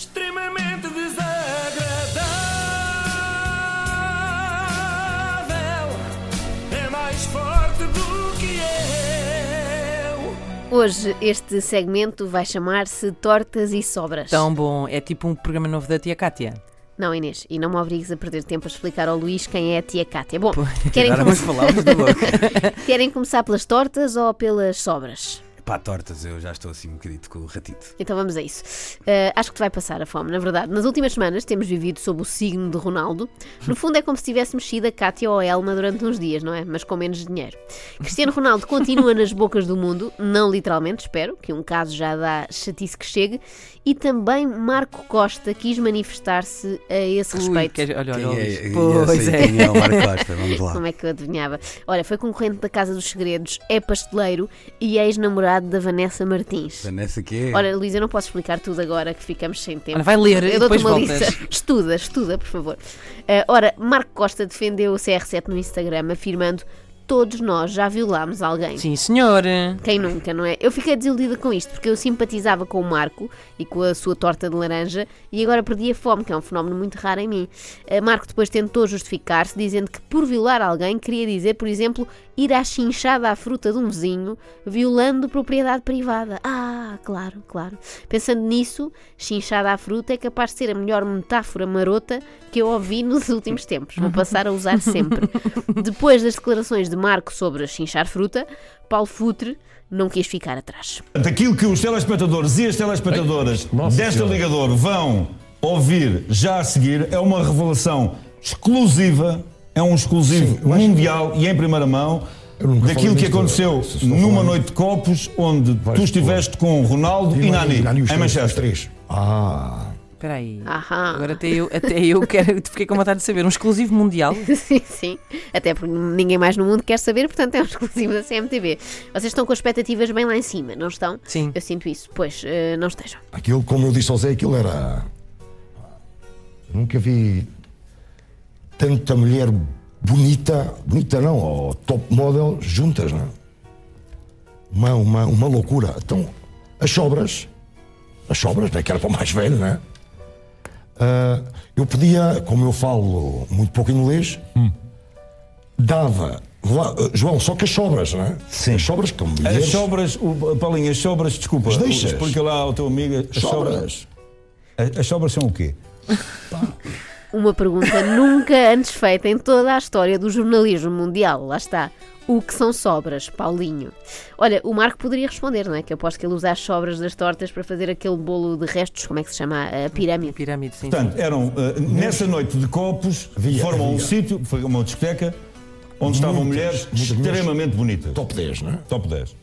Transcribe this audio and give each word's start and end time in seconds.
extremamente 0.00 0.88
desagradável. 0.88 2.22
É 6.72 6.88
mais 6.90 7.22
forte 7.26 7.84
do 7.84 8.38
que 8.38 8.58
eu. 10.70 10.78
Hoje 10.78 11.14
este 11.20 11.60
segmento 11.60 12.26
vai 12.26 12.46
chamar-se 12.46 13.12
Tortas 13.12 13.72
e 13.74 13.82
Sobras. 13.82 14.30
Tão 14.30 14.54
bom. 14.54 14.88
É 14.88 15.00
tipo 15.02 15.28
um 15.28 15.34
programa 15.34 15.68
novo 15.68 15.86
da 15.86 15.98
tia 15.98 16.16
Cátia. 16.16 16.54
Não, 16.96 17.14
Inês, 17.14 17.46
e 17.50 17.58
não 17.58 17.68
me 17.70 17.76
obrigues 17.76 18.10
a 18.10 18.16
perder 18.16 18.42
tempo 18.44 18.66
a 18.66 18.70
explicar 18.70 19.06
ao 19.08 19.16
Luís 19.18 19.46
quem 19.46 19.74
é 19.74 19.78
a 19.78 19.82
tia 19.82 20.04
Cátia. 20.06 20.40
Bom, 20.40 20.52
querem, 20.92 21.12
Agora 21.12 21.34
come- 21.34 22.72
querem 22.86 23.10
começar 23.10 23.42
pelas 23.42 23.66
tortas 23.66 24.16
ou 24.16 24.32
pelas 24.32 24.78
sobras? 24.78 25.42
Pá, 25.70 25.78
tortas, 25.78 26.24
eu 26.24 26.40
já 26.40 26.50
estou 26.50 26.72
assim 26.72 26.88
um 26.88 26.94
bocadito 26.94 27.30
com 27.30 27.38
o 27.38 27.46
ratito. 27.46 27.94
Então 27.96 28.16
vamos 28.16 28.36
a 28.36 28.42
isso. 28.42 28.64
Uh, 29.02 29.30
acho 29.36 29.50
que 29.50 29.54
te 29.54 29.60
vai 29.60 29.70
passar 29.70 30.02
a 30.02 30.06
fome, 30.06 30.32
na 30.32 30.40
verdade. 30.40 30.72
Nas 30.72 30.84
últimas 30.84 31.12
semanas 31.12 31.44
temos 31.44 31.68
vivido 31.68 32.00
sob 32.00 32.22
o 32.22 32.24
signo 32.24 32.68
de 32.68 32.76
Ronaldo. 32.76 33.30
No 33.68 33.76
fundo 33.76 33.96
é 33.96 34.02
como 34.02 34.16
se 34.16 34.24
tivéssemos 34.24 34.68
sido 34.68 34.86
a 34.86 34.90
Cátia 34.90 35.30
ou 35.30 35.38
a 35.38 35.44
Elma 35.44 35.72
durante 35.76 36.04
uns 36.04 36.18
dias, 36.18 36.42
não 36.42 36.52
é? 36.52 36.64
Mas 36.64 36.82
com 36.82 36.96
menos 36.96 37.24
dinheiro. 37.24 37.56
Cristiano 37.98 38.32
Ronaldo 38.32 38.66
continua 38.66 39.14
nas 39.14 39.32
bocas 39.32 39.64
do 39.64 39.76
mundo, 39.76 40.12
não 40.18 40.50
literalmente, 40.50 41.02
espero, 41.02 41.38
que 41.40 41.52
um 41.52 41.62
caso 41.62 41.94
já 41.94 42.16
dá 42.16 42.48
chatice 42.50 42.98
que 42.98 43.06
chegue. 43.06 43.40
E 43.86 43.94
também 43.94 44.48
Marco 44.48 45.04
Costa 45.04 45.54
quis 45.54 45.78
manifestar-se 45.78 46.80
a 46.90 46.96
esse 46.96 47.36
Ui, 47.36 47.42
respeito. 47.42 47.96
olha, 47.96 48.12
Quem 48.12 48.24
olha, 48.26 48.40
é, 48.40 48.66
eu 48.66 49.06
Pois 49.06 49.28
é. 49.28 49.46
quem 49.46 49.62
é 49.62 49.70
o 49.70 49.74
Marco 49.74 50.02
Costa, 50.02 50.34
vamos 50.34 50.58
lá. 50.58 50.72
Como 50.72 50.86
é 50.86 50.92
que 50.92 51.06
eu 51.06 51.10
adivinhava? 51.10 51.60
Olha, 51.86 52.02
foi 52.02 52.18
concorrente 52.18 52.56
da 52.56 52.68
Casa 52.68 52.92
dos 52.92 53.08
Segredos, 53.08 53.60
é 53.68 53.78
pasteleiro 53.78 54.50
e 54.80 54.98
ex-namorado 54.98 55.59
da 55.60 55.78
Vanessa 55.80 56.24
Martins. 56.24 56.82
Vanessa 56.84 57.22
que 57.22 57.50
é? 57.50 57.52
Olha, 57.54 57.76
Luís, 57.76 57.94
eu 57.94 58.00
não 58.00 58.08
posso 58.08 58.28
explicar 58.28 58.58
tudo 58.60 58.80
agora 58.80 59.14
que 59.14 59.22
ficamos 59.22 59.60
sem 59.62 59.78
tempo. 59.78 59.96
Olha, 59.96 60.04
vai 60.04 60.16
ler 60.16 60.42
e 60.44 60.54
eu 60.54 60.60
dou-te 60.60 60.78
uma 60.78 60.90
voltas. 60.90 61.20
lista. 61.20 61.46
Estuda, 61.50 61.94
estuda, 61.94 62.38
por 62.38 62.46
favor. 62.46 62.78
Ah, 63.28 63.44
ora, 63.48 63.74
Marco 63.78 64.10
Costa 64.14 64.46
defendeu 64.46 64.92
o 64.92 64.96
CR7 64.96 65.48
no 65.48 65.56
Instagram, 65.56 66.12
afirmando 66.12 66.62
todos 67.10 67.40
nós 67.40 67.72
já 67.72 67.88
violámos 67.88 68.40
alguém. 68.40 68.78
Sim, 68.78 68.94
senhor. 68.94 69.42
Quem 69.82 69.98
nunca, 69.98 70.32
não 70.32 70.44
é? 70.44 70.56
Eu 70.60 70.70
fiquei 70.70 70.94
desiludida 70.94 71.36
com 71.36 71.52
isto, 71.52 71.70
porque 71.70 71.88
eu 71.88 71.96
simpatizava 71.96 72.64
com 72.64 72.80
o 72.80 72.84
Marco 72.84 73.28
e 73.58 73.64
com 73.64 73.82
a 73.82 73.96
sua 73.96 74.14
torta 74.14 74.48
de 74.48 74.54
laranja 74.54 75.08
e 75.32 75.42
agora 75.42 75.60
perdi 75.60 75.90
a 75.90 75.94
fome, 75.96 76.24
que 76.24 76.32
é 76.32 76.36
um 76.36 76.40
fenómeno 76.40 76.76
muito 76.76 76.94
raro 76.94 77.18
em 77.18 77.26
mim. 77.26 77.48
Eh, 77.84 78.00
Marco 78.00 78.28
depois 78.28 78.48
tentou 78.48 78.86
justificar-se, 78.86 79.58
dizendo 79.58 79.90
que 79.90 80.00
por 80.02 80.24
violar 80.24 80.62
alguém 80.62 81.00
queria 81.00 81.26
dizer, 81.26 81.54
por 81.54 81.66
exemplo, 81.66 82.06
ir 82.36 82.52
à 82.52 82.64
chinchada 82.64 83.28
à 83.28 83.36
fruta 83.36 83.72
de 83.72 83.78
um 83.78 83.88
vizinho, 83.88 84.38
violando 84.64 85.28
propriedade 85.28 85.82
privada. 85.82 86.38
Ah, 86.44 86.98
claro, 87.04 87.42
claro. 87.46 87.76
Pensando 88.08 88.40
nisso, 88.42 88.92
chinchada 89.18 89.72
à 89.72 89.76
fruta 89.76 90.14
é 90.14 90.16
capaz 90.16 90.52
de 90.52 90.58
ser 90.58 90.70
a 90.70 90.74
melhor 90.74 91.04
metáfora 91.04 91.66
marota 91.66 92.20
que 92.50 92.60
eu 92.60 92.68
ouvi 92.68 93.02
nos 93.02 93.28
últimos 93.30 93.66
tempos. 93.66 93.96
Vou 93.96 94.10
passar 94.10 94.46
a 94.46 94.52
usar 94.52 94.80
sempre. 94.80 95.28
Depois 95.82 96.22
das 96.22 96.34
declarações 96.34 96.88
de 96.88 96.96
Marco 97.00 97.32
sobre 97.32 97.66
chinchar 97.66 98.06
fruta, 98.06 98.46
Paulo 98.88 99.06
Futre 99.06 99.56
não 99.90 100.08
quis 100.08 100.26
ficar 100.26 100.56
atrás. 100.56 101.02
Aquilo 101.14 101.56
que 101.56 101.66
os 101.66 101.80
telespectadores 101.80 102.58
e 102.58 102.66
as 102.66 102.76
telespectadoras 102.76 103.66
Nossa 103.72 103.96
desta 103.96 104.12
Senhora. 104.20 104.32
ligador 104.34 104.76
vão 104.76 105.28
ouvir 105.60 106.24
já 106.28 106.58
a 106.60 106.64
seguir 106.64 107.08
é 107.10 107.18
uma 107.18 107.42
revelação 107.44 108.14
exclusiva, 108.40 109.44
é 109.74 109.82
um 109.82 109.94
exclusivo 109.94 110.58
Sim, 110.62 110.68
mundial 110.68 111.32
e 111.34 111.48
em 111.48 111.56
primeira 111.56 111.86
mão 111.86 112.22
daquilo 112.86 113.16
que 113.16 113.26
aconteceu 113.26 113.80
estou 113.80 114.08
numa 114.08 114.42
noite 114.42 114.66
de 114.66 114.72
copos 114.72 115.30
onde 115.36 115.74
tu 115.74 116.02
estiveste 116.04 116.56
com 116.56 116.82
Ronaldo 116.84 117.34
e, 117.36 117.40
Di 117.40 117.50
Nani, 117.50 117.80
Nani, 117.80 118.00
em 118.02 118.16
Manchester. 118.18 118.54
três. 118.54 118.90
Ah, 119.08 119.89
Espera 120.20 120.34
aí. 120.34 120.60
Aham. 120.66 121.14
Agora 121.14 121.32
até 121.32 121.48
eu, 121.48 121.70
até 121.72 121.98
eu 121.98 122.20
quero, 122.28 122.60
fiquei 122.62 122.84
com 122.84 122.94
vontade 122.94 123.20
de 123.20 123.24
saber. 123.24 123.42
Um 123.42 123.48
exclusivo 123.48 123.94
mundial. 123.94 124.34
sim, 124.54 124.82
sim. 124.84 125.18
Até 125.50 125.72
porque 125.72 125.90
ninguém 125.90 126.36
mais 126.36 126.58
no 126.58 126.66
mundo 126.66 126.82
quer 126.82 126.98
saber, 126.98 127.26
portanto 127.26 127.54
é 127.54 127.62
um 127.62 127.64
exclusivo 127.64 128.12
da 128.12 128.22
CMTV. 128.22 128.78
Vocês 129.14 129.24
estão 129.24 129.46
com 129.46 129.52
expectativas 129.54 130.10
bem 130.10 130.26
lá 130.26 130.36
em 130.36 130.42
cima, 130.42 130.76
não 130.76 130.88
estão? 130.88 131.18
Sim. 131.24 131.50
Eu 131.54 131.60
sinto 131.62 131.88
isso. 131.88 132.10
Pois, 132.14 132.42
eh, 132.44 132.76
não 132.76 132.88
estejam. 132.88 133.18
aquilo, 133.32 133.62
como 133.62 133.86
eu 133.86 133.92
disse 133.92 134.10
ao 134.10 134.18
Zé, 134.18 134.32
aquilo 134.32 134.54
era. 134.54 135.06
Nunca 136.74 136.98
vi 136.98 137.48
tanta 138.76 139.16
mulher 139.16 139.48
bonita, 140.02 140.74
bonita 140.84 141.18
não, 141.22 141.38
ou 141.38 141.74
top 141.74 142.14
model 142.14 142.58
juntas, 142.60 143.10
não 143.10 143.20
é? 143.20 143.28
Uma, 144.70 144.94
uma, 144.96 145.24
uma 145.24 145.48
loucura. 145.48 145.94
Então, 145.96 146.28
as 146.78 146.90
sobras, 146.90 147.48
as 148.28 148.36
sobras, 148.36 148.70
né, 148.70 148.82
que 148.82 148.92
era 148.92 149.00
para 149.00 149.08
o 149.08 149.12
mais 149.12 149.30
velho, 149.30 149.56
né? 149.56 149.80
Ah, 151.00 151.40
eu 151.74 151.86
podia, 151.86 152.42
como 152.46 152.64
eu 152.66 152.72
falo 152.72 153.46
muito 153.50 153.72
pouco 153.72 153.90
inglês, 153.90 154.38
dava. 155.78 156.40
lá- 156.64 156.94
João, 157.14 157.40
só 157.40 157.54
que 157.54 157.64
as 157.64 157.70
sobras, 157.70 158.12
não 158.12 158.22
é? 158.22 158.36
Sim. 158.50 158.74
As 158.74 158.82
sobras 158.82 159.10
como 159.10 159.34
As 159.48 159.64
sobras, 159.66 160.16
o, 160.16 160.56
Paulinho, 160.56 160.90
as 160.90 160.98
sobras, 160.98 161.32
desculpa, 161.34 161.70
As 161.70 161.78
deixas. 161.78 162.12
explica 162.12 162.42
lá 162.42 162.52
ao 162.52 162.72
teu 162.74 162.86
amigo. 162.86 163.26
As 163.34 163.40
sobras. 163.40 164.06
As, 164.76 164.98
as 164.98 165.06
sobras 165.06 165.32
são 165.32 165.44
o 165.44 165.52
quê? 165.52 165.74
Uma 167.32 167.54
pergunta 167.54 168.02
nunca 168.16 168.72
antes 168.72 168.90
feita 168.90 169.28
em 169.28 169.38
toda 169.38 169.74
a 169.74 169.78
história 169.78 170.18
do 170.18 170.28
jornalismo 170.30 170.90
mundial. 170.90 171.46
Lá 171.46 171.56
está. 171.56 171.90
O 172.28 172.40
que 172.40 172.54
são 172.54 172.72
sobras, 172.72 173.28
Paulinho? 173.28 173.90
Olha, 174.38 174.60
o 174.62 174.72
Marco 174.72 174.98
poderia 174.98 175.26
responder, 175.26 175.66
não 175.66 175.74
é? 175.74 175.82
Que 175.82 175.92
eu 175.92 175.96
aposto 175.96 176.18
que 176.20 176.24
ele 176.24 176.34
usa 176.34 176.52
as 176.52 176.60
sobras 176.60 176.98
das 177.00 177.14
tortas 177.16 177.50
para 177.50 177.64
fazer 177.64 177.90
aquele 177.90 178.16
bolo 178.16 178.56
de 178.56 178.66
restos, 178.66 179.06
como 179.06 179.18
é 179.18 179.24
que 179.24 179.30
se 179.30 179.38
chama? 179.38 179.64
A 179.64 179.90
pirâmide. 179.90 180.32
Pirâmide, 180.32 180.76
sim. 180.76 180.90
Portanto, 180.90 181.18
eram, 181.18 181.52
eh, 181.56 181.80
nessa 181.80 182.28
noite 182.28 182.56
de 182.56 182.68
copos, 182.68 183.30
Havia, 183.36 183.60
foram 183.60 183.80
a 183.84 183.88
um 183.88 183.98
sítio, 183.98 184.40
foi 184.44 184.62
uma 184.62 184.84
discoteca, 184.84 185.34
onde 185.98 186.18
estavam 186.18 186.44
Muitas, 186.44 186.56
mulheres 186.56 186.86
muitas 186.92 187.10
mulheres. 187.10 187.36
extremamente 187.38 187.76
bonitas. 187.76 188.12
Top 188.12 188.32
10, 188.32 188.62
não 188.62 188.70
é? 188.74 188.76
Top 188.88 189.08
10. 189.08 189.36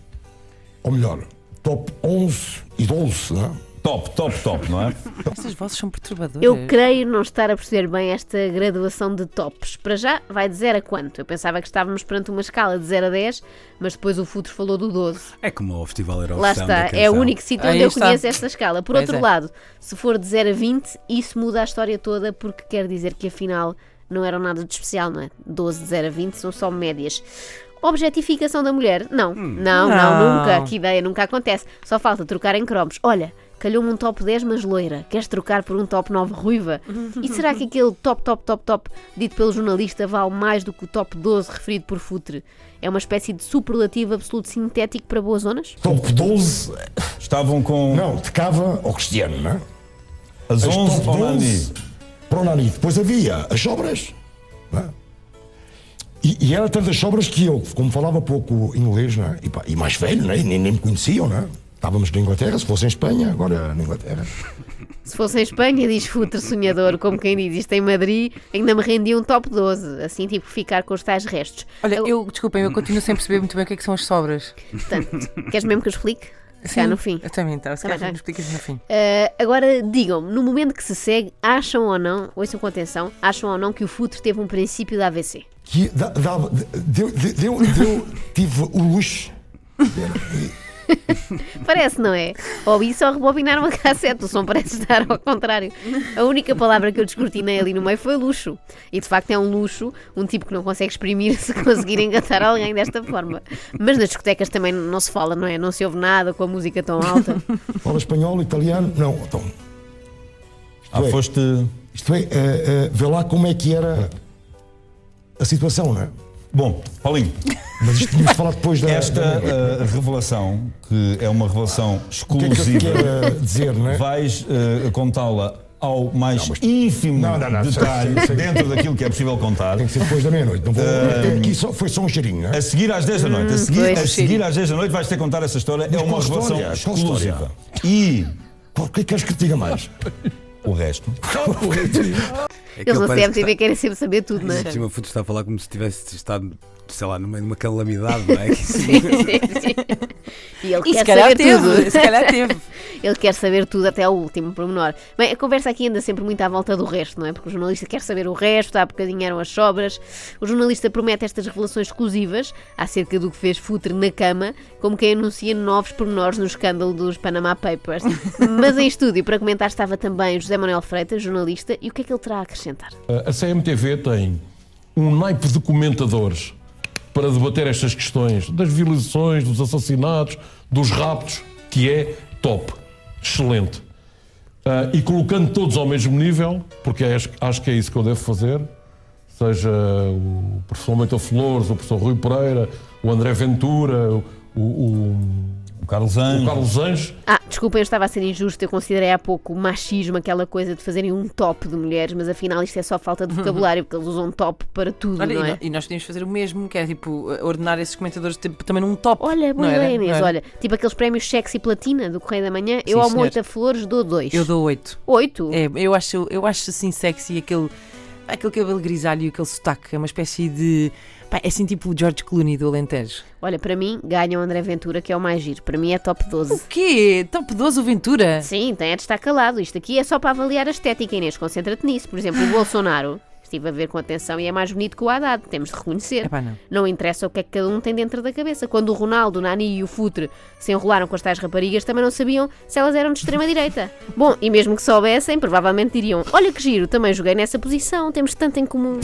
Ou 0.84 0.92
melhor, 0.92 1.20
top 1.62 1.92
11 2.02 2.38
e 2.78 2.86
12, 2.86 3.34
não 3.34 3.46
é? 3.48 3.52
Top, 3.88 4.10
top, 4.18 4.38
top, 4.44 4.70
não 4.70 4.82
é? 4.82 4.94
Estas 5.32 5.54
vozes 5.54 5.78
são 5.78 5.90
perturbadoras. 5.90 6.44
Eu 6.44 6.68
creio 6.68 7.08
não 7.08 7.22
estar 7.22 7.50
a 7.50 7.56
perceber 7.56 7.88
bem 7.88 8.10
esta 8.10 8.38
graduação 8.50 9.16
de 9.16 9.26
tops. 9.26 9.78
Para 9.78 9.96
já, 9.96 10.22
vai 10.28 10.50
de 10.50 10.56
0 10.56 10.80
a 10.80 10.82
quanto? 10.82 11.22
Eu 11.22 11.26
pensava 11.26 11.62
que 11.62 11.70
estávamos 11.70 12.04
perante 12.04 12.30
uma 12.30 12.42
escala 12.42 12.78
de 12.78 12.84
0 12.84 13.06
a 13.06 13.10
10, 13.10 13.42
mas 13.80 13.94
depois 13.94 14.20
o 14.20 14.26
Futuro 14.26 14.54
falou 14.54 14.78
do 14.78 14.90
12. 14.92 15.36
É 15.42 15.50
como 15.50 15.74
o 15.82 15.86
Festival 15.86 16.22
Eurovisão 16.22 16.42
Lá 16.42 16.52
está, 16.52 16.98
é 16.98 17.10
o 17.10 17.14
único 17.14 17.42
sítio 17.42 17.66
onde 17.66 17.78
Aí 17.78 17.82
eu 17.82 17.88
está. 17.88 18.08
conheço 18.08 18.28
esta 18.28 18.48
escala. 18.48 18.84
Por 18.84 18.92
Pois 18.94 19.04
outro 19.04 19.16
é. 19.16 19.22
lado, 19.22 19.50
se 19.80 19.96
for 19.96 20.18
de 20.18 20.28
0 20.28 20.50
a 20.50 20.52
20, 20.52 21.00
isso 21.08 21.40
muda 21.40 21.62
a 21.62 21.64
história 21.64 21.98
toda, 21.98 22.34
porque 22.34 22.64
quer 22.70 22.90
dizer 22.90 23.14
que 23.14 23.28
afinal 23.28 23.74
não 24.10 24.26
eram 24.26 24.40
nada 24.40 24.66
de 24.66 24.74
especial, 24.74 25.10
não 25.10 25.22
é? 25.22 25.30
12 25.46 25.80
de 25.80 25.86
0 25.86 26.08
a 26.08 26.10
20 26.10 26.34
são 26.34 26.52
só 26.52 26.70
médias. 26.70 27.24
Objetificação 27.82 28.64
da 28.64 28.74
mulher? 28.74 29.08
Não, 29.10 29.34
não, 29.34 29.88
não, 29.88 29.90
Não. 29.90 30.40
nunca. 30.40 30.62
Que 30.64 30.76
ideia, 30.76 31.02
nunca 31.02 31.24
acontece. 31.24 31.66
Só 31.86 31.98
falta 31.98 32.26
trocar 32.26 32.54
em 32.56 32.66
cromos. 32.66 33.00
Olha, 33.02 33.32
calhou-me 33.60 33.90
um 33.92 33.98
top 33.98 34.24
10, 34.24 34.44
mas 34.44 34.64
loira. 34.64 35.06
Queres 35.10 35.28
trocar 35.28 35.64
por 35.64 35.76
um 35.78 35.86
top 35.86 36.12
9 36.12 36.34
ruiva? 36.34 36.82
E 37.22 37.28
será 37.30 37.54
que 37.54 37.64
aquele 37.66 37.92
top, 37.92 38.22
top, 38.22 38.44
top, 38.46 38.64
top 38.66 38.90
dito 39.16 39.36
pelo 39.36 39.52
jornalista 39.52 40.06
vale 40.08 40.32
mais 40.32 40.64
do 40.64 40.72
que 40.74 40.86
o 40.86 40.88
top 40.88 41.18
12 41.18 41.52
referido 41.52 41.86
por 41.86 42.00
Futre? 42.00 42.44
É 42.82 42.90
uma 42.90 43.00
espécie 43.00 43.34
de 43.34 43.44
superlativo 43.44 44.14
absoluto 44.14 44.50
sintético 44.50 45.08
para 45.08 45.22
boas 45.22 45.42
zonas? 45.42 45.76
Top 45.82 46.12
12, 46.14 46.74
Estavam 47.20 47.62
com 47.64 47.96
não, 47.96 48.16
de 48.18 48.32
Cava 48.32 48.80
ao 48.84 48.94
Cristiano, 48.94 49.42
não 49.42 49.52
é? 49.52 49.62
as 50.50 50.64
As 50.64 50.76
11 50.78 50.96
top 50.98 51.10
ao 51.10 51.18
Nani. 51.18 51.40
12 51.40 51.74
para 52.30 52.40
o 52.40 52.44
Nani. 52.44 52.70
Depois 52.70 53.00
havia 53.00 53.48
as 53.50 53.60
sobras. 53.60 54.14
não 54.72 54.80
é? 54.82 54.90
E, 56.24 56.38
e 56.48 56.56
era 56.56 56.68
tantas 56.70 56.98
sobras 56.98 57.28
que 57.28 57.46
eu, 57.46 57.62
como 57.76 57.92
falava 57.92 58.22
pouco 58.22 58.76
inglês, 58.76 59.16
não 59.16 59.26
é? 59.26 59.40
e, 59.44 59.50
pá, 59.50 59.64
e 59.68 59.76
mais 59.76 59.96
velho, 59.96 60.24
não 60.24 60.34
é? 60.34 60.38
nem, 60.38 60.60
nem 60.60 60.72
me 60.74 60.80
conheciam, 60.80 61.28
não 61.30 61.38
é? 61.38 61.46
Estávamos 61.78 62.12
na 62.12 62.20
Inglaterra, 62.20 62.58
se 62.58 62.66
fosse 62.66 62.86
em 62.86 62.88
Espanha, 62.88 63.30
agora 63.32 63.74
na 63.76 63.84
Inglaterra. 63.84 64.26
Se 65.04 65.16
fosse 65.16 65.38
em 65.40 65.44
Espanha, 65.44 65.88
diz 65.88 66.08
Futre 66.08 66.42
sonhador, 66.42 66.98
como 66.98 67.20
quem 67.20 67.38
diz 67.38 67.56
isto 67.56 67.72
em 67.74 67.82
Madrid, 67.82 68.34
ainda 68.52 68.74
me 68.74 68.82
rendia 68.82 69.16
um 69.18 69.24
top 69.24 69.48
12, 69.48 70.02
assim 70.04 70.26
tipo 70.28 70.48
ficar 70.48 70.82
com 70.84 70.96
os 70.96 71.04
tais 71.04 71.24
restos. 71.26 71.68
Olha, 71.84 71.96
Eu- 71.98 72.08
eu, 72.08 72.28
desculpem, 72.32 72.64
eu 72.64 72.72
continuo 72.74 73.00
sem 73.00 73.14
perceber 73.16 73.40
muito 73.40 73.56
bem 73.56 73.64
o 73.64 73.68
que 73.68 73.74
é 73.74 73.78
que 73.78 73.84
são 73.84 73.94
as 73.94 74.04
sobras. 74.06 74.56
Portanto, 74.72 75.30
queres 75.52 75.64
mesmo 75.64 75.82
que 75.84 75.88
eu 75.88 75.92
explique? 75.92 76.28
Cá 76.74 76.88
no 76.88 76.98
fim. 76.98 77.20
Eu 77.24 77.30
também, 77.30 77.58
tá. 77.60 77.76
Se 77.78 77.84
Tá 77.84 77.90
bem, 77.90 78.00
calhar 78.00 78.14
explicas 78.16 78.52
no 78.52 78.58
fim. 78.60 78.74
Uh, 78.74 78.80
agora 79.40 79.82
digam-me, 79.84 80.34
no 80.34 80.42
momento 80.42 80.74
que 80.74 80.84
se 80.84 80.96
segue, 80.96 81.32
acham 81.42 81.84
ou 81.84 82.00
não, 82.00 82.30
ouçam 82.36 82.60
com 82.60 82.66
atenção, 82.66 83.12
acham 83.22 83.52
ou 83.52 83.58
não 83.58 83.72
que 83.72 83.84
o 83.84 83.88
Futre 83.88 84.20
teve 84.22 84.40
um 84.42 84.48
princípio 84.48 84.98
da 84.98 85.08
AVC? 85.08 85.46
Que 85.64 85.88
da- 85.90 86.10
dava, 86.10 86.50
deu, 86.74 87.10
deu, 87.12 87.34
deu, 87.34 87.58
deu- 87.74 88.08
tive 88.34 88.64
o 88.64 88.82
luxo. 88.84 89.32
Parece, 91.66 92.00
não 92.00 92.14
é? 92.14 92.34
Ou 92.66 92.82
isso 92.82 93.06
ou 93.06 93.14
rebobinar 93.14 93.60
uma 93.60 93.70
cassete, 93.70 94.24
o 94.24 94.28
som 94.28 94.46
parece 94.46 94.82
estar 94.82 95.06
ao 95.10 95.20
contrário. 95.20 95.72
A 96.16 96.24
única 96.24 96.56
palavra 96.56 96.92
que 96.92 97.00
eu 97.00 97.06
descortinei 97.06 97.60
ali 97.60 97.74
no 97.74 97.82
meio 97.82 97.98
foi 97.98 98.16
luxo. 98.16 98.58
E 98.92 99.00
de 99.00 99.08
facto 99.08 99.32
é 99.32 99.38
um 99.38 99.50
luxo, 99.50 99.94
um 100.16 100.26
tipo 100.26 100.46
que 100.46 100.54
não 100.54 100.64
consegue 100.64 100.92
exprimir 100.92 101.38
se 101.40 101.54
conseguir 101.54 102.00
engatar 102.00 102.44
alguém 102.44 102.74
desta 102.74 103.04
forma. 103.04 103.42
Mas 103.78 103.98
nas 103.98 104.10
discotecas 104.10 104.50
também 104.50 104.72
não 104.72 105.00
se 105.00 105.12
fala, 105.12 105.36
não 105.36 105.48
é? 105.48 105.58
Não 105.58 105.72
se 105.72 105.86
ouve 105.86 105.98
nada 105.98 106.34
com 106.34 106.44
a 106.44 106.48
música 106.48 106.82
tão 106.82 107.02
alta. 107.02 107.38
Fala 107.80 107.98
espanhol, 107.98 108.42
italiano? 108.42 108.92
Não, 108.96 109.14
então. 109.16 109.44
Ah, 110.92 111.04
é, 111.04 111.10
foste. 111.10 111.40
Isto 111.94 112.14
é, 112.14 112.28
eh, 112.32 112.90
vê 112.94 113.08
lá 113.08 113.24
como 113.24 113.48
é 113.48 113.54
que 113.54 113.74
era 113.74 114.10
a 115.40 115.46
situação, 115.46 115.94
não 115.94 116.02
é? 116.02 116.10
Bom, 116.58 116.82
Paulinho, 117.04 117.32
Mas 117.86 117.98
isto 118.02 118.08
tínhamos 118.10 118.32
de 118.32 118.36
falar 118.38 118.50
depois 118.50 118.82
da. 118.82 118.90
esta 118.90 119.22
da- 119.22 119.48
eh, 119.48 119.78
revelação, 119.94 120.60
que 120.90 121.20
é 121.22 121.30
uma 121.30 121.48
revelação 121.48 122.02
o 122.28 122.36
que 122.36 122.46
é 122.46 122.50
que 122.50 122.60
eu 122.60 122.66
te 122.66 122.72
exclusiva, 122.78 123.32
dizer, 123.40 123.74
não 123.76 123.88
é? 123.92 123.98
vais 123.98 124.44
eh, 124.50 124.90
contá-la 124.90 125.54
ao 125.80 126.12
mais 126.12 126.50
ínfimo 126.64 127.20
Não, 127.20 127.38
não, 127.38 127.52
não, 127.52 127.62
detalhe 127.62 128.14
sei, 128.16 128.26
sei, 128.26 128.36
sei. 128.36 128.36
dentro 128.36 128.68
daquilo 128.70 128.96
que 128.96 129.04
é 129.04 129.10
possível 129.10 129.38
contar. 129.38 129.78
Tem 129.78 129.86
que 129.86 129.94
ser 129.94 130.00
depois 130.00 130.24
da 130.24 130.32
meia-noite. 130.32 130.66
Não 130.66 130.74
vou. 130.74 130.84
até 130.84 131.34
aqui 131.38 131.54
só, 131.54 131.72
foi 131.72 131.88
só 131.90 132.02
um 132.02 132.10
cheirinho, 132.10 132.42
não 132.42 132.50
é? 132.52 132.58
A 132.58 132.62
seguir 132.64 132.92
às 132.92 133.06
10 133.06 133.22
da 133.22 133.30
noite, 133.30 133.54
a 133.54 133.58
seguir, 133.60 133.82
pois. 133.94 134.00
a 134.00 134.08
seguir 134.08 134.42
às 134.42 134.56
10 134.56 134.70
da 134.72 134.76
noite 134.76 134.92
vais 134.92 135.08
ter 135.08 135.16
que 135.16 135.22
contar 135.24 135.44
essa 135.44 135.60
história. 135.60 135.84
É 135.84 135.98
uma 136.00 136.20
revelação 136.20 136.58
história? 136.58 136.74
Exclusiva. 136.74 137.52
E 137.84 138.26
O 138.76 138.88
que 138.90 139.02
é 139.02 139.04
que 139.04 139.04
queres 139.04 139.24
que 139.24 139.34
te 139.36 139.44
diga 139.44 139.56
mais? 139.56 139.88
o 140.66 140.72
resto. 140.74 141.14
É 141.72 141.88
que 141.88 142.47
Eles 142.86 143.00
ele 143.00 143.08
na 143.08 143.16
CMTV 143.16 143.56
querem 143.56 143.76
sempre 143.76 143.96
saber 143.96 144.22
tudo, 144.22 144.46
não 144.46 144.54
é? 144.54 144.58
está- 144.60 144.72
Cima 144.72 144.90
Futo 144.90 145.08
está 145.08 145.22
a 145.22 145.24
falar 145.24 145.44
como 145.44 145.58
se 145.60 145.68
tivesse 145.68 146.16
estado, 146.16 146.58
sei 146.88 147.08
lá, 147.08 147.18
no 147.18 147.28
meio 147.28 147.42
de 147.42 147.48
uma 147.50 147.56
calamidade, 147.56 148.24
não 148.28 148.36
é? 148.42 148.48
Que 148.54 148.62
isso- 148.62 148.78
E 150.64 150.74
ele 150.74 150.82
E 150.86 150.92
quer 150.94 151.00
se 151.00 151.06
calhar 151.06 151.30
saber 151.32 151.56
tudo. 151.58 151.76
teve, 151.76 151.92
se 151.92 152.00
calhar 152.02 152.28
teve. 152.28 152.58
Ele 153.04 153.16
quer 153.16 153.34
saber 153.34 153.66
tudo 153.66 153.88
até 153.88 154.04
ao 154.04 154.16
último 154.16 154.54
pormenor. 154.54 154.94
Bem, 155.18 155.32
a 155.32 155.36
conversa 155.36 155.70
aqui 155.70 155.88
anda 155.88 156.02
sempre 156.02 156.24
muito 156.24 156.42
à 156.42 156.50
volta 156.50 156.76
do 156.76 156.86
resto, 156.86 157.20
não 157.20 157.28
é? 157.28 157.34
Porque 157.34 157.50
o 157.50 157.52
jornalista 157.52 157.86
quer 157.86 158.02
saber 158.02 158.28
o 158.28 158.34
resto, 158.34 158.76
há 158.78 158.86
bocadinho 158.86 159.24
eram 159.24 159.40
as 159.40 159.50
sobras. 159.50 160.00
O 160.40 160.46
jornalista 160.46 160.90
promete 160.90 161.26
estas 161.26 161.46
revelações 161.46 161.88
exclusivas 161.88 162.54
acerca 162.78 163.20
do 163.20 163.32
que 163.32 163.38
fez 163.38 163.58
Futre 163.58 163.94
na 163.94 164.12
cama, 164.12 164.54
como 164.80 164.98
quem 164.98 165.14
anuncia 165.14 165.54
novos 165.54 165.92
pormenores 165.92 166.38
no 166.38 166.46
escândalo 166.46 166.94
dos 166.94 167.18
Panama 167.18 167.56
Papers. 167.56 168.04
Mas 168.60 168.78
em 168.78 168.88
estúdio, 168.88 169.24
para 169.24 169.40
comentar, 169.40 169.68
estava 169.68 169.98
também 169.98 170.40
José 170.40 170.58
Manuel 170.58 170.82
Freitas, 170.82 171.22
jornalista, 171.22 171.78
e 171.82 171.90
o 171.90 171.94
que 171.94 172.02
é 172.02 172.04
que 172.06 172.12
ele 172.14 172.20
terá 172.20 172.38
a 172.38 172.42
acrescentar? 172.42 172.90
A 173.26 173.32
CMTV 173.32 173.98
tem 173.98 174.42
um 174.96 175.16
naipe 175.16 175.48
de 175.48 175.60
comentadores 175.60 176.54
para 177.14 177.30
debater 177.30 177.68
estas 177.68 177.96
questões 177.96 178.50
das 178.50 178.72
violações, 178.72 179.44
dos 179.44 179.60
assassinatos, 179.60 180.38
dos 180.72 180.90
raptos, 180.90 181.44
que 181.70 181.90
é 181.90 182.16
top, 182.42 182.74
excelente. 183.22 183.82
Ah, 184.66 184.90
e 184.94 185.02
colocando 185.02 185.52
todos 185.52 185.78
ao 185.78 185.86
mesmo 185.86 186.18
nível, 186.18 186.64
porque 186.84 187.04
acho, 187.04 187.30
acho 187.40 187.62
que 187.62 187.72
é 187.72 187.74
isso 187.74 187.92
que 187.92 187.98
eu 187.98 188.04
devo 188.04 188.20
fazer, 188.20 188.60
seja 189.30 189.70
o 189.70 190.62
professor 190.68 190.96
Moita 190.96 191.18
Flores, 191.18 191.70
o 191.70 191.76
professor 191.76 191.98
Rui 191.98 192.16
Pereira, 192.16 192.68
o 193.02 193.12
André 193.12 193.34
Ventura, 193.34 194.12
o, 194.12 194.24
O 194.56 195.16
Carlos 195.86 196.18
Anjos. 196.18 196.44
o 196.44 196.46
Carlos 196.46 196.78
Anjos, 196.78 197.14
Ah, 197.26 197.40
desculpem, 197.48 197.80
eu 197.80 197.84
estava 197.84 198.06
a 198.06 198.08
ser 198.08 198.22
injusto. 198.24 198.64
Eu 198.64 198.70
considerei 198.70 199.12
há 199.12 199.20
pouco 199.20 199.54
o 199.54 199.56
machismo, 199.56 200.18
aquela 200.18 200.46
coisa 200.46 200.76
de 200.76 200.82
fazerem 200.82 201.12
um 201.12 201.28
top 201.28 201.68
de 201.68 201.76
mulheres, 201.76 202.14
mas 202.14 202.28
afinal 202.28 202.62
isto 202.64 202.78
é 202.78 202.84
só 202.84 202.98
falta 203.00 203.26
de 203.28 203.34
vocabulário, 203.34 203.84
porque 203.84 203.96
eles 203.96 204.08
usam 204.08 204.32
top 204.32 204.66
para 204.74 204.92
tudo, 204.92 205.22
Olha, 205.22 205.34
não 205.36 205.46
e, 205.46 205.52
é? 205.52 205.58
e 205.62 205.70
nós 205.70 205.86
podíamos 205.86 206.04
fazer 206.06 206.24
o 206.24 206.28
mesmo, 206.28 206.68
que 206.68 206.78
é 206.78 206.86
tipo 206.86 207.28
ordenar 207.42 207.80
esses 207.80 207.96
comentadores 207.96 208.36
tipo, 208.38 208.64
também 208.64 208.82
num 208.82 208.96
top. 208.96 209.22
Olha, 209.26 209.54
boa 209.54 209.68
ideia, 209.68 209.96
Inês. 209.96 210.22
Olha, 210.22 210.44
tipo 210.60 210.76
aqueles 210.76 210.94
prémios 210.94 211.30
sexy 211.30 211.60
platina 211.60 212.10
do 212.10 212.20
Correio 212.20 212.44
da 212.44 212.52
Manhã, 212.52 212.80
eu 212.86 212.98
Sim, 212.98 213.04
ao 213.04 213.10
senhor. 213.10 213.18
Moita 213.20 213.44
Flores 213.44 213.86
dou 213.86 214.04
dois. 214.04 214.34
Eu 214.34 214.44
dou 214.44 214.64
8. 214.64 215.00
Oito? 215.08 215.50
É, 215.54 215.70
eu 215.76 215.94
acho, 215.94 216.28
eu 216.30 216.46
acho 216.46 216.70
assim 216.70 216.92
sexy 216.92 217.38
aquele, 217.38 217.70
aquele 218.28 218.52
cabelo 218.52 218.80
grisalho 218.80 219.24
e 219.24 219.28
aquele 219.30 219.48
sotaque. 219.48 219.96
É 219.96 219.98
uma 219.98 220.06
espécie 220.06 220.50
de. 220.50 220.92
Pá, 221.30 221.42
é 221.44 221.48
assim 221.48 221.66
tipo 221.66 221.90
o 221.90 221.96
George 221.98 222.24
Clooney 222.24 222.58
do 222.58 222.68
Alentejo. 222.68 223.24
Olha, 223.42 223.60
para 223.60 223.76
mim, 223.76 224.00
ganha 224.04 224.40
o 224.40 224.42
André 224.42 224.62
Ventura, 224.62 225.02
que 225.02 225.12
é 225.12 225.18
o 225.18 225.20
mais 225.20 225.42
giro. 225.42 225.62
Para 225.62 225.78
mim 225.78 225.92
é 225.92 226.00
top 226.00 226.24
12. 226.30 226.54
O 226.54 226.60
quê? 226.70 227.28
Top 227.30 227.54
12 227.54 227.80
o 227.80 227.84
Ventura? 227.84 228.42
Sim, 228.42 228.74
tem 228.76 228.96
de 228.96 229.02
estar 229.02 229.18
calado. 229.18 229.60
Isto 229.60 229.78
aqui 229.78 230.00
é 230.00 230.04
só 230.04 230.18
para 230.20 230.30
avaliar 230.30 230.68
a 230.68 230.72
estética, 230.72 231.16
Inês. 231.16 231.38
Concentra-te 231.38 231.86
nisso. 231.86 232.08
Por 232.08 232.18
exemplo, 232.18 232.42
o 232.42 232.48
Bolsonaro. 232.48 233.20
Estive 233.44 233.70
a 233.70 233.72
ver 233.72 233.88
com 233.88 233.98
atenção 233.98 234.38
e 234.42 234.46
é 234.46 234.52
mais 234.52 234.74
bonito 234.74 234.98
que 234.98 235.04
o 235.04 235.10
Haddad. 235.10 235.44
Temos 235.50 235.70
de 235.70 235.76
reconhecer. 235.76 236.26
Epá, 236.26 236.42
não. 236.42 236.58
Não 236.70 236.88
interessa 236.88 237.28
o 237.28 237.30
que 237.30 237.40
é 237.40 237.44
que 237.44 237.52
cada 237.52 237.68
um 237.68 237.80
tem 237.80 237.96
dentro 237.96 238.22
da 238.22 238.32
cabeça. 238.34 238.68
Quando 238.68 238.90
o 238.90 238.94
Ronaldo, 238.94 239.40
o 239.40 239.42
Nani 239.42 239.78
e 239.78 239.84
o 239.84 239.88
Futre 239.88 240.30
se 240.60 240.72
enrolaram 240.72 241.08
com 241.08 241.16
as 241.16 241.22
tais 241.22 241.40
raparigas, 241.40 241.86
também 241.86 242.04
não 242.04 242.12
sabiam 242.12 242.50
se 242.68 242.78
elas 242.80 242.94
eram 242.96 243.14
de 243.14 243.20
extrema-direita. 243.20 243.90
Bom, 244.18 244.36
e 244.42 244.50
mesmo 244.50 244.76
que 244.76 244.82
soubessem, 244.82 245.40
provavelmente 245.40 245.94
diriam: 245.94 246.24
Olha 246.34 246.52
que 246.52 246.62
giro, 246.62 246.88
também 246.88 247.14
joguei 247.14 247.36
nessa 247.36 247.58
posição, 247.58 248.12
temos 248.12 248.34
tanto 248.34 248.60
em 248.60 248.66
comum. 248.66 249.00